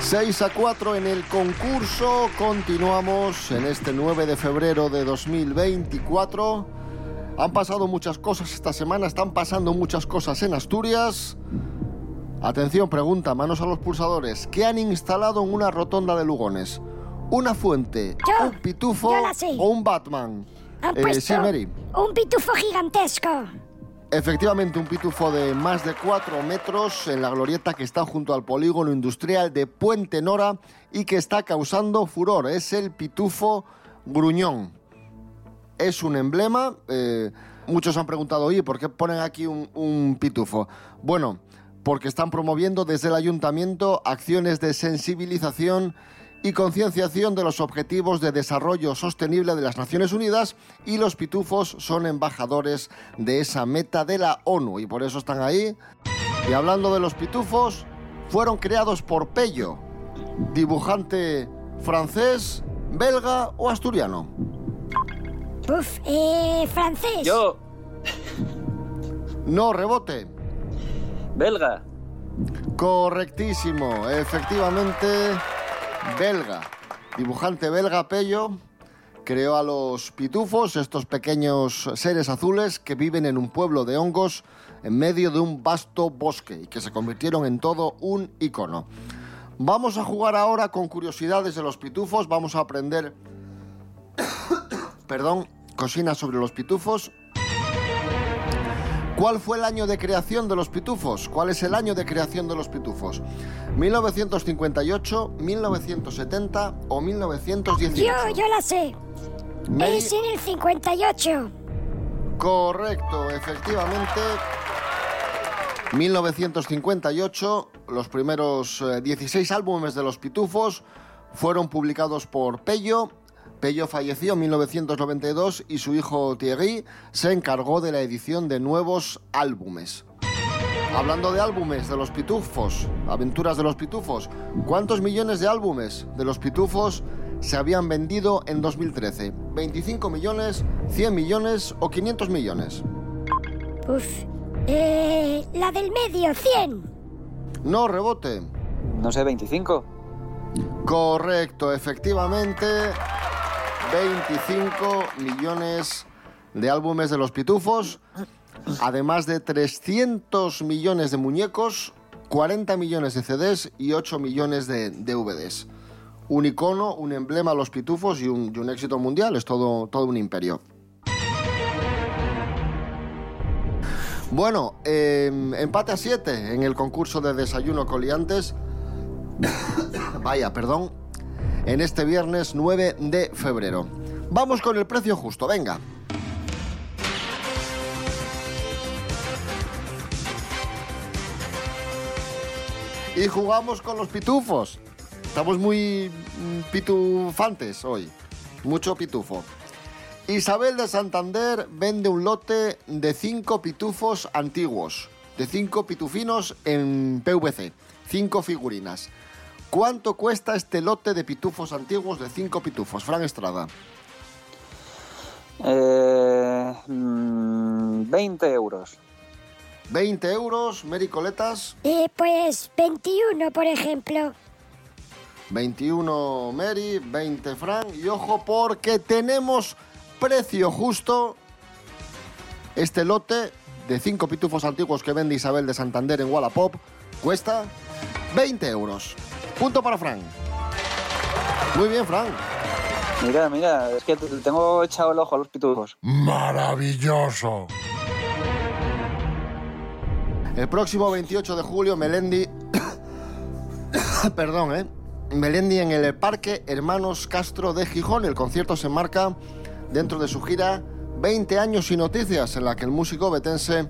Seis 0.00 0.40
a 0.40 0.48
4 0.48 0.94
en 0.94 1.06
el 1.06 1.22
concurso. 1.24 2.30
Continuamos 2.38 3.50
en 3.50 3.66
este 3.66 3.92
9 3.92 4.24
de 4.24 4.36
febrero 4.36 4.88
de 4.88 5.04
2024. 5.04 6.66
Han 7.36 7.52
pasado 7.52 7.86
muchas 7.86 8.16
cosas 8.16 8.54
esta 8.54 8.72
semana, 8.72 9.06
están 9.06 9.34
pasando 9.34 9.74
muchas 9.74 10.06
cosas 10.06 10.42
en 10.42 10.54
Asturias. 10.54 11.36
Atención, 12.40 12.88
pregunta, 12.88 13.34
manos 13.34 13.60
a 13.60 13.66
los 13.66 13.78
pulsadores. 13.78 14.46
¿Qué 14.46 14.64
han 14.64 14.78
instalado 14.78 15.42
en 15.42 15.52
una 15.52 15.70
rotonda 15.70 16.16
de 16.16 16.24
Lugones? 16.24 16.80
¿Una 17.34 17.52
fuente, 17.52 18.16
Yo, 18.28 18.46
un 18.46 18.60
pitufo 18.60 19.08
o 19.08 19.68
un 19.68 19.82
Batman? 19.82 20.46
Eh, 20.94 21.20
sí, 21.20 21.32
Mary. 21.32 21.66
un 21.96 22.14
pitufo 22.14 22.52
gigantesco. 22.52 23.28
Efectivamente, 24.08 24.78
un 24.78 24.86
pitufo 24.86 25.32
de 25.32 25.52
más 25.52 25.84
de 25.84 25.96
4 25.96 26.44
metros 26.44 27.08
en 27.08 27.20
la 27.20 27.30
glorieta 27.30 27.74
que 27.74 27.82
está 27.82 28.04
junto 28.04 28.34
al 28.34 28.44
polígono 28.44 28.92
industrial 28.92 29.52
de 29.52 29.66
Puente 29.66 30.22
Nora 30.22 30.60
y 30.92 31.04
que 31.04 31.16
está 31.16 31.42
causando 31.42 32.06
furor. 32.06 32.48
Es 32.48 32.72
el 32.72 32.92
pitufo 32.92 33.64
gruñón. 34.06 34.72
Es 35.76 36.04
un 36.04 36.14
emblema. 36.14 36.76
eh, 36.86 37.32
muchos 37.66 37.96
han 37.96 38.06
preguntado, 38.06 38.44
oye, 38.44 38.62
¿por 38.62 38.78
qué 38.78 38.88
ponen 38.88 39.18
aquí 39.18 39.48
un, 39.48 39.68
un 39.74 40.18
pitufo? 40.20 40.68
Bueno, 41.02 41.40
porque 41.82 42.06
están 42.06 42.30
promoviendo 42.30 42.84
desde 42.84 43.08
el 43.08 43.16
ayuntamiento 43.16 44.02
acciones 44.04 44.60
de 44.60 44.72
sensibilización 44.72 45.96
y 46.44 46.52
concienciación 46.52 47.34
de 47.34 47.42
los 47.42 47.58
objetivos 47.58 48.20
de 48.20 48.30
desarrollo 48.30 48.94
sostenible 48.94 49.54
de 49.54 49.62
las 49.62 49.78
Naciones 49.78 50.12
Unidas 50.12 50.56
y 50.84 50.98
los 50.98 51.16
pitufos 51.16 51.74
son 51.78 52.04
embajadores 52.04 52.90
de 53.16 53.40
esa 53.40 53.64
meta 53.64 54.04
de 54.04 54.18
la 54.18 54.40
ONU 54.44 54.78
y 54.78 54.86
por 54.86 55.02
eso 55.02 55.16
están 55.16 55.40
ahí. 55.40 55.74
Y 56.46 56.52
hablando 56.52 56.92
de 56.92 57.00
los 57.00 57.14
pitufos, 57.14 57.86
fueron 58.28 58.58
creados 58.58 59.00
por 59.00 59.28
Pello, 59.28 59.78
dibujante 60.52 61.48
francés, 61.80 62.62
belga 62.92 63.52
o 63.56 63.70
asturiano. 63.70 64.28
Uf, 65.66 65.98
eh, 66.04 66.68
francés. 66.74 67.22
Yo, 67.24 67.56
No, 69.46 69.72
rebote. 69.72 70.26
belga. 71.36 71.82
Correctísimo, 72.76 74.10
efectivamente, 74.10 75.06
belga. 76.18 76.60
Dibujante 77.16 77.70
belga 77.70 78.08
Pello, 78.08 78.58
creó 79.24 79.56
a 79.56 79.62
los 79.62 80.12
pitufos, 80.12 80.76
estos 80.76 81.06
pequeños 81.06 81.90
seres 81.94 82.28
azules 82.28 82.78
que 82.78 82.94
viven 82.94 83.26
en 83.26 83.38
un 83.38 83.50
pueblo 83.50 83.84
de 83.84 83.96
hongos 83.96 84.44
en 84.82 84.98
medio 84.98 85.30
de 85.30 85.40
un 85.40 85.62
vasto 85.62 86.10
bosque 86.10 86.62
y 86.62 86.66
que 86.66 86.80
se 86.80 86.90
convirtieron 86.90 87.46
en 87.46 87.58
todo 87.58 87.96
un 88.00 88.30
icono. 88.38 88.86
Vamos 89.58 89.98
a 89.98 90.04
jugar 90.04 90.36
ahora 90.36 90.68
con 90.68 90.88
curiosidades 90.88 91.54
de 91.54 91.62
los 91.62 91.76
pitufos, 91.76 92.28
vamos 92.28 92.54
a 92.54 92.60
aprender, 92.60 93.14
perdón, 95.06 95.48
cocinas 95.76 96.18
sobre 96.18 96.38
los 96.38 96.52
pitufos. 96.52 97.12
¿Cuál 99.16 99.38
fue 99.38 99.58
el 99.58 99.64
año 99.64 99.86
de 99.86 99.96
creación 99.96 100.48
de 100.48 100.56
los 100.56 100.68
pitufos? 100.68 101.28
¿Cuál 101.28 101.50
es 101.50 101.62
el 101.62 101.74
año 101.74 101.94
de 101.94 102.04
creación 102.04 102.48
de 102.48 102.56
los 102.56 102.68
pitufos? 102.68 103.22
¿1958, 103.76 105.36
1970 105.38 106.74
o 106.88 107.00
1918? 107.00 107.94
Yo, 107.94 108.34
yo 108.34 108.48
la 108.48 108.60
sé. 108.60 108.94
Es 109.80 110.12
en 110.12 110.24
el 110.24 110.38
58. 110.38 111.50
Correcto, 112.38 113.30
efectivamente. 113.30 114.20
1958, 115.92 117.70
los 117.88 118.08
primeros 118.08 118.80
eh, 118.82 119.00
16 119.00 119.50
álbumes 119.52 119.94
de 119.94 120.02
los 120.02 120.18
Pitufos 120.18 120.82
fueron 121.32 121.68
publicados 121.68 122.26
por 122.26 122.62
Pello. 122.62 123.10
Pello 123.64 123.86
falleció 123.86 124.34
en 124.34 124.40
1992 124.40 125.64
y 125.68 125.78
su 125.78 125.94
hijo 125.94 126.36
Thierry 126.36 126.84
se 127.12 127.32
encargó 127.32 127.80
de 127.80 127.92
la 127.92 128.02
edición 128.02 128.46
de 128.46 128.60
nuevos 128.60 129.22
álbumes. 129.32 130.04
Hablando 130.94 131.32
de 131.32 131.40
álbumes 131.40 131.88
de 131.88 131.96
los 131.96 132.10
Pitufos, 132.10 132.86
aventuras 133.08 133.56
de 133.56 133.62
los 133.62 133.74
Pitufos, 133.74 134.28
¿cuántos 134.66 135.00
millones 135.00 135.40
de 135.40 135.48
álbumes 135.48 136.06
de 136.14 136.26
los 136.26 136.38
Pitufos 136.38 137.04
se 137.40 137.56
habían 137.56 137.88
vendido 137.88 138.42
en 138.46 138.60
2013? 138.60 139.32
¿25 139.32 140.12
millones, 140.12 140.62
100 140.90 141.14
millones 141.14 141.74
o 141.80 141.88
500 141.88 142.28
millones? 142.28 142.82
Uf. 143.88 144.26
Eh, 144.66 145.42
la 145.54 145.72
del 145.72 145.90
medio, 145.90 146.34
100. 146.34 146.82
No, 147.64 147.88
rebote. 147.88 148.42
No 149.00 149.10
sé, 149.10 149.24
25. 149.24 149.86
Correcto, 150.84 151.72
efectivamente. 151.72 152.66
25 153.94 155.04
millones 155.18 156.04
de 156.52 156.68
álbumes 156.68 157.10
de 157.10 157.16
los 157.16 157.30
Pitufos, 157.30 158.00
además 158.80 159.24
de 159.24 159.38
300 159.38 160.62
millones 160.62 161.12
de 161.12 161.16
muñecos, 161.16 161.94
40 162.28 162.76
millones 162.76 163.14
de 163.14 163.22
CDs 163.22 163.70
y 163.78 163.92
8 163.92 164.18
millones 164.18 164.66
de 164.66 164.90
DVDs. 164.90 165.68
Un 166.28 166.44
icono, 166.44 166.96
un 166.96 167.12
emblema 167.12 167.52
a 167.52 167.54
los 167.54 167.70
Pitufos 167.70 168.20
y 168.20 168.26
un, 168.26 168.68
éxito 168.68 168.98
mundial, 168.98 169.36
es 169.36 169.44
todo, 169.44 169.86
todo 169.86 170.06
un 170.06 170.16
imperio. 170.16 170.60
Bueno, 174.32 174.74
eh, 174.84 175.30
empate 175.56 175.92
a 175.92 175.96
7 175.96 176.52
en 176.52 176.64
el 176.64 176.74
concurso 176.74 177.20
de 177.20 177.32
desayuno 177.32 177.86
coliantes. 177.86 178.56
Vaya, 180.24 180.52
perdón. 180.52 181.03
En 181.66 181.80
este 181.80 182.04
viernes 182.04 182.54
9 182.54 182.96
de 182.98 183.30
febrero. 183.30 183.88
Vamos 184.30 184.60
con 184.60 184.76
el 184.76 184.86
precio 184.86 185.16
justo, 185.16 185.46
venga. 185.46 185.78
Y 193.16 193.26
jugamos 193.28 193.80
con 193.80 193.96
los 193.96 194.08
pitufos. 194.08 194.78
Estamos 195.22 195.56
muy 195.58 196.10
mm, 196.10 196.70
pitufantes 196.70 197.82
hoy. 197.86 198.10
Mucho 198.62 198.94
pitufo. 198.94 199.42
Isabel 200.28 200.76
de 200.76 200.86
Santander 200.86 201.66
vende 201.70 202.10
un 202.10 202.24
lote 202.24 202.78
de 202.86 203.14
cinco 203.14 203.62
pitufos 203.62 204.28
antiguos, 204.34 205.08
de 205.38 205.46
cinco 205.46 205.86
pitufinos 205.86 206.56
en 206.66 207.22
PVC, 207.24 207.72
cinco 208.08 208.42
figurinas. 208.42 209.08
¿Cuánto 209.74 210.14
cuesta 210.14 210.54
este 210.54 210.80
lote 210.80 211.14
de 211.14 211.24
pitufos 211.24 211.72
antiguos 211.72 212.20
de 212.20 212.30
cinco 212.30 212.60
pitufos? 212.60 213.02
Fran 213.02 213.24
Estrada. 213.24 213.66
Eh, 215.64 216.74
mm, 216.86 218.08
20 218.08 218.52
euros. 218.52 218.96
20 219.90 220.32
euros, 220.32 220.84
Mary 220.84 221.08
Coletas. 221.08 221.76
Eh, 221.82 222.08
pues 222.14 222.70
21, 222.76 223.50
por 223.50 223.66
ejemplo. 223.66 224.32
21 225.50 226.52
Mary, 226.52 227.00
20 227.00 227.56
Fran. 227.56 227.84
Y 228.00 228.06
ojo 228.06 228.44
porque 228.44 229.00
tenemos 229.00 229.76
precio 230.20 230.70
justo. 230.70 231.34
Este 232.76 233.04
lote 233.04 233.50
de 233.88 233.98
5 233.98 234.28
pitufos 234.28 234.64
antiguos 234.64 235.02
que 235.02 235.12
vende 235.12 235.34
Isabel 235.34 235.66
de 235.66 235.74
Santander 235.74 236.20
en 236.20 236.30
Wallapop 236.32 236.76
cuesta 237.20 237.64
20 238.36 238.68
euros. 238.68 239.16
Punto 239.58 239.82
para 239.82 239.96
Fran. 239.98 240.20
Muy 241.76 241.88
bien, 241.88 242.04
Fran. 242.06 242.26
Mira, 243.24 243.48
mira, 243.48 243.90
es 243.92 244.04
que 244.04 244.16
te- 244.16 244.26
tengo 244.26 244.82
echado 244.82 245.12
el 245.12 245.18
ojo 245.18 245.34
a 245.34 245.38
los 245.38 245.48
pitufos. 245.48 245.96
Maravilloso. 246.02 247.66
El 250.56 250.68
próximo 250.68 251.10
28 251.10 251.56
de 251.56 251.62
julio, 251.62 251.96
Melendi. 251.96 252.46
Perdón, 254.36 254.74
¿eh? 254.76 254.86
Melendi 255.32 255.78
en 255.78 255.90
el 255.90 256.14
Parque 256.14 256.62
Hermanos 256.66 257.26
Castro 257.26 257.72
de 257.72 257.86
Gijón. 257.86 258.24
El 258.24 258.34
concierto 258.34 258.76
se 258.76 258.86
enmarca 258.88 259.36
dentro 259.90 260.18
de 260.18 260.28
su 260.28 260.40
gira 260.42 260.82
20 261.18 261.58
años 261.58 261.90
y 261.90 261.96
noticias, 261.96 262.56
en 262.56 262.64
la 262.64 262.76
que 262.76 262.84
el 262.84 262.90
músico 262.90 263.30
betense 263.30 263.88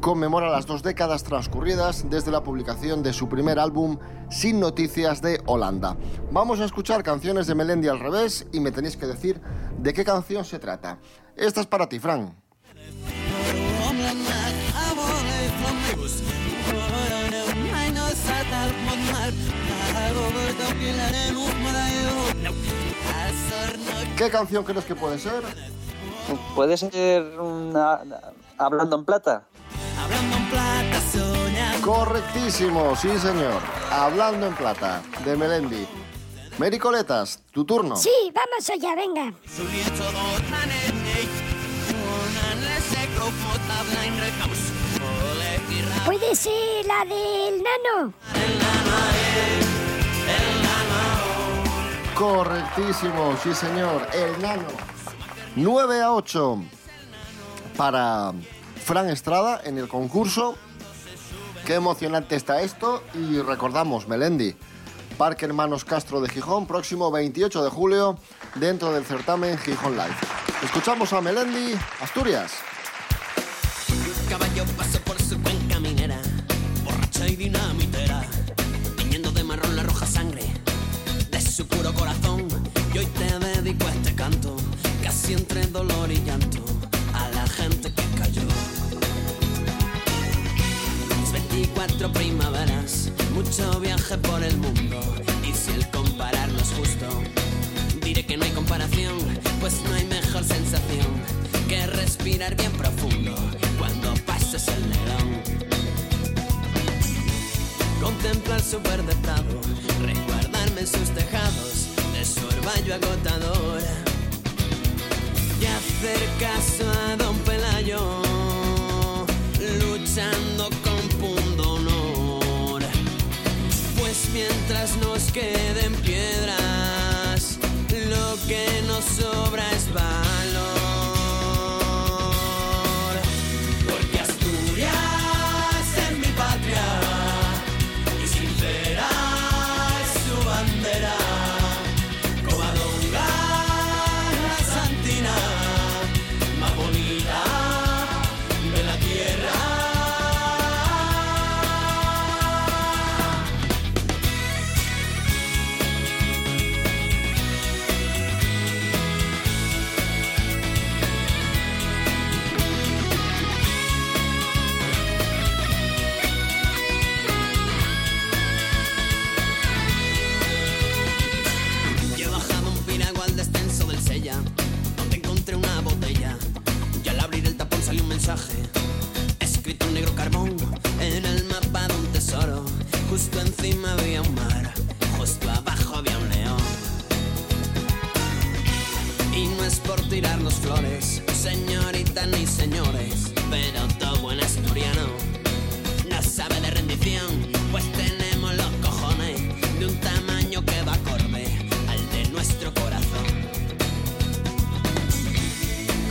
conmemora 0.00 0.50
las 0.50 0.66
dos 0.66 0.82
décadas 0.82 1.24
transcurridas 1.24 2.08
desde 2.08 2.30
la 2.30 2.42
publicación 2.42 3.02
de 3.02 3.12
su 3.12 3.28
primer 3.28 3.58
álbum 3.58 3.98
Sin 4.30 4.60
Noticias 4.60 5.20
de 5.22 5.40
Holanda. 5.46 5.96
Vamos 6.30 6.60
a 6.60 6.64
escuchar 6.64 7.02
canciones 7.02 7.46
de 7.46 7.54
Melendi 7.54 7.88
al 7.88 8.00
revés 8.00 8.46
y 8.52 8.60
me 8.60 8.70
tenéis 8.70 8.96
que 8.96 9.06
decir 9.06 9.40
de 9.78 9.92
qué 9.92 10.04
canción 10.04 10.44
se 10.44 10.58
trata. 10.58 10.98
Esta 11.36 11.60
es 11.60 11.66
para 11.66 11.88
ti, 11.88 11.98
Fran. 11.98 12.34
¿Qué 24.16 24.30
canción 24.30 24.64
crees 24.64 24.84
que 24.84 24.96
puede 24.96 25.18
ser? 25.18 25.44
¿Puede 26.54 26.76
ser. 26.76 26.92
Hablando 28.58 28.96
en 28.96 29.04
plata? 29.04 29.46
Correctísimo, 31.82 32.94
sí 32.96 33.08
señor. 33.18 33.62
Hablando 33.90 34.46
en 34.46 34.54
plata, 34.54 35.02
de 35.24 35.36
Melendi. 35.36 35.86
Mary 36.58 36.78
Coletas, 36.78 37.40
tu 37.52 37.64
turno. 37.64 37.96
Sí, 37.96 38.32
vamos 38.34 38.68
allá, 38.68 38.94
venga. 38.94 39.32
¿Puede 46.04 46.34
ser 46.34 46.86
la 46.86 47.04
del 47.04 47.62
nano? 47.62 48.12
Correctísimo, 52.14 53.36
sí 53.42 53.54
señor. 53.54 54.06
El 54.12 54.42
nano. 54.42 54.66
9 55.54 56.02
a 56.02 56.12
8 56.12 56.62
para 57.76 58.32
Fran 58.88 59.10
Estrada 59.10 59.60
en 59.64 59.76
el 59.76 59.86
concurso. 59.86 60.56
Qué 61.66 61.74
emocionante 61.74 62.36
está 62.36 62.62
esto. 62.62 63.02
Y 63.12 63.38
recordamos, 63.42 64.08
Melendi, 64.08 64.56
Parque 65.18 65.44
Hermanos 65.44 65.84
Castro 65.84 66.22
de 66.22 66.30
Gijón, 66.30 66.66
próximo 66.66 67.10
28 67.10 67.64
de 67.64 67.68
julio, 67.68 68.18
dentro 68.54 68.90
del 68.94 69.04
certamen 69.04 69.58
Gijón 69.58 69.92
Live. 69.92 70.16
Escuchamos 70.62 71.12
a 71.12 71.20
Melendi, 71.20 71.74
Asturias. 72.00 72.50
Caballo 74.30 74.64
pasó 74.74 74.98
por 75.00 75.20
su 75.20 75.38
cuenca 75.42 75.78
minera, 75.80 76.22
borracha 76.82 77.28
y 77.28 77.36
dinamitera, 77.36 78.24
tiñendo 78.96 79.30
de 79.32 79.44
marrón 79.44 79.76
la 79.76 79.82
roja 79.82 80.06
sangre 80.06 80.44
de 81.30 81.40
su 81.42 81.68
puro 81.68 81.92
corazón. 81.92 82.48
Y 82.94 82.98
hoy 83.00 83.06
te 83.06 83.38
dedico 83.38 83.86
a 83.86 83.90
este 83.90 84.14
canto, 84.14 84.56
casi 85.02 85.34
entre 85.34 85.66
dolor 85.66 86.10
y 86.10 86.24
llanto, 86.24 86.64
a 87.12 87.28
la 87.28 87.46
gente 87.48 87.92
que 87.92 88.07
Mis 91.58 91.66
24 91.66 92.12
primaveras, 92.12 93.10
mucho 93.34 93.80
viaje 93.80 94.16
por 94.18 94.44
el 94.44 94.56
mundo, 94.58 95.00
y 95.42 95.52
si 95.52 95.72
el 95.72 95.90
compararlo 95.90 96.56
es 96.60 96.68
justo, 96.68 97.06
diré 98.04 98.24
que 98.24 98.36
no 98.36 98.44
hay 98.44 98.52
comparación, 98.52 99.18
pues 99.58 99.82
no 99.82 99.94
hay 99.96 100.04
mejor 100.04 100.44
sensación 100.44 101.08
que 101.68 101.84
respirar 101.88 102.54
bien 102.54 102.70
profundo 102.74 103.34
cuando 103.76 104.14
pases 104.24 104.68
el 104.68 104.88
nerón. 104.88 105.42
Contemplar 108.00 108.62
su 108.62 108.80
verde 108.80 109.16
prado, 109.24 109.60
resguardarme 110.00 110.82
en 110.82 110.86
sus 110.86 111.10
tejados 111.10 111.88
de 112.12 112.24
su 112.24 112.46
orvallo 112.46 112.94
agotador. 112.94 113.82
hacer 115.58 116.20
caso 116.38 116.88
a 116.88 117.16
Don 117.16 117.36
Pelayo, 117.38 118.22
luchando 119.80 120.70
con 120.84 120.87
mientras 124.38 124.96
nos 124.98 125.32
queden 125.32 125.94
piedras, 126.02 127.58
lo 128.08 128.36
que 128.46 128.66
nos 128.86 129.04
sobra 129.04 129.64
es 129.72 129.92
valor. 129.92 130.77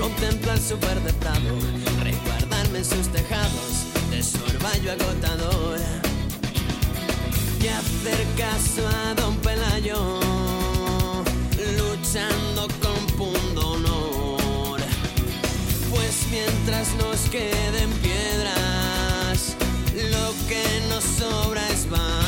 Contempla 0.08 0.54
el 0.54 0.62
superdetado, 0.62 1.60
resguardarme 2.02 2.78
en 2.78 2.86
sus 2.86 3.10
tejados 3.10 3.84
de 4.10 4.24
su 4.24 4.42
orvallo 4.42 4.94
agotador. 4.94 5.80
Y 7.62 7.68
hacer 7.68 8.26
caso 8.38 8.88
a 8.88 9.14
Don 9.16 9.36
Pelayo, 9.40 10.22
luchando 11.78 12.70
con 12.82 13.18
punto 13.18 13.72
honor. 13.72 14.80
Pues 15.90 16.26
mientras 16.32 16.94
nos 16.96 17.30
queden 17.30 17.92
piedras, 18.02 19.58
lo 19.94 20.48
que 20.48 20.64
nos 20.88 21.04
sobra 21.04 21.68
es 21.68 21.90
valor. 21.90 22.27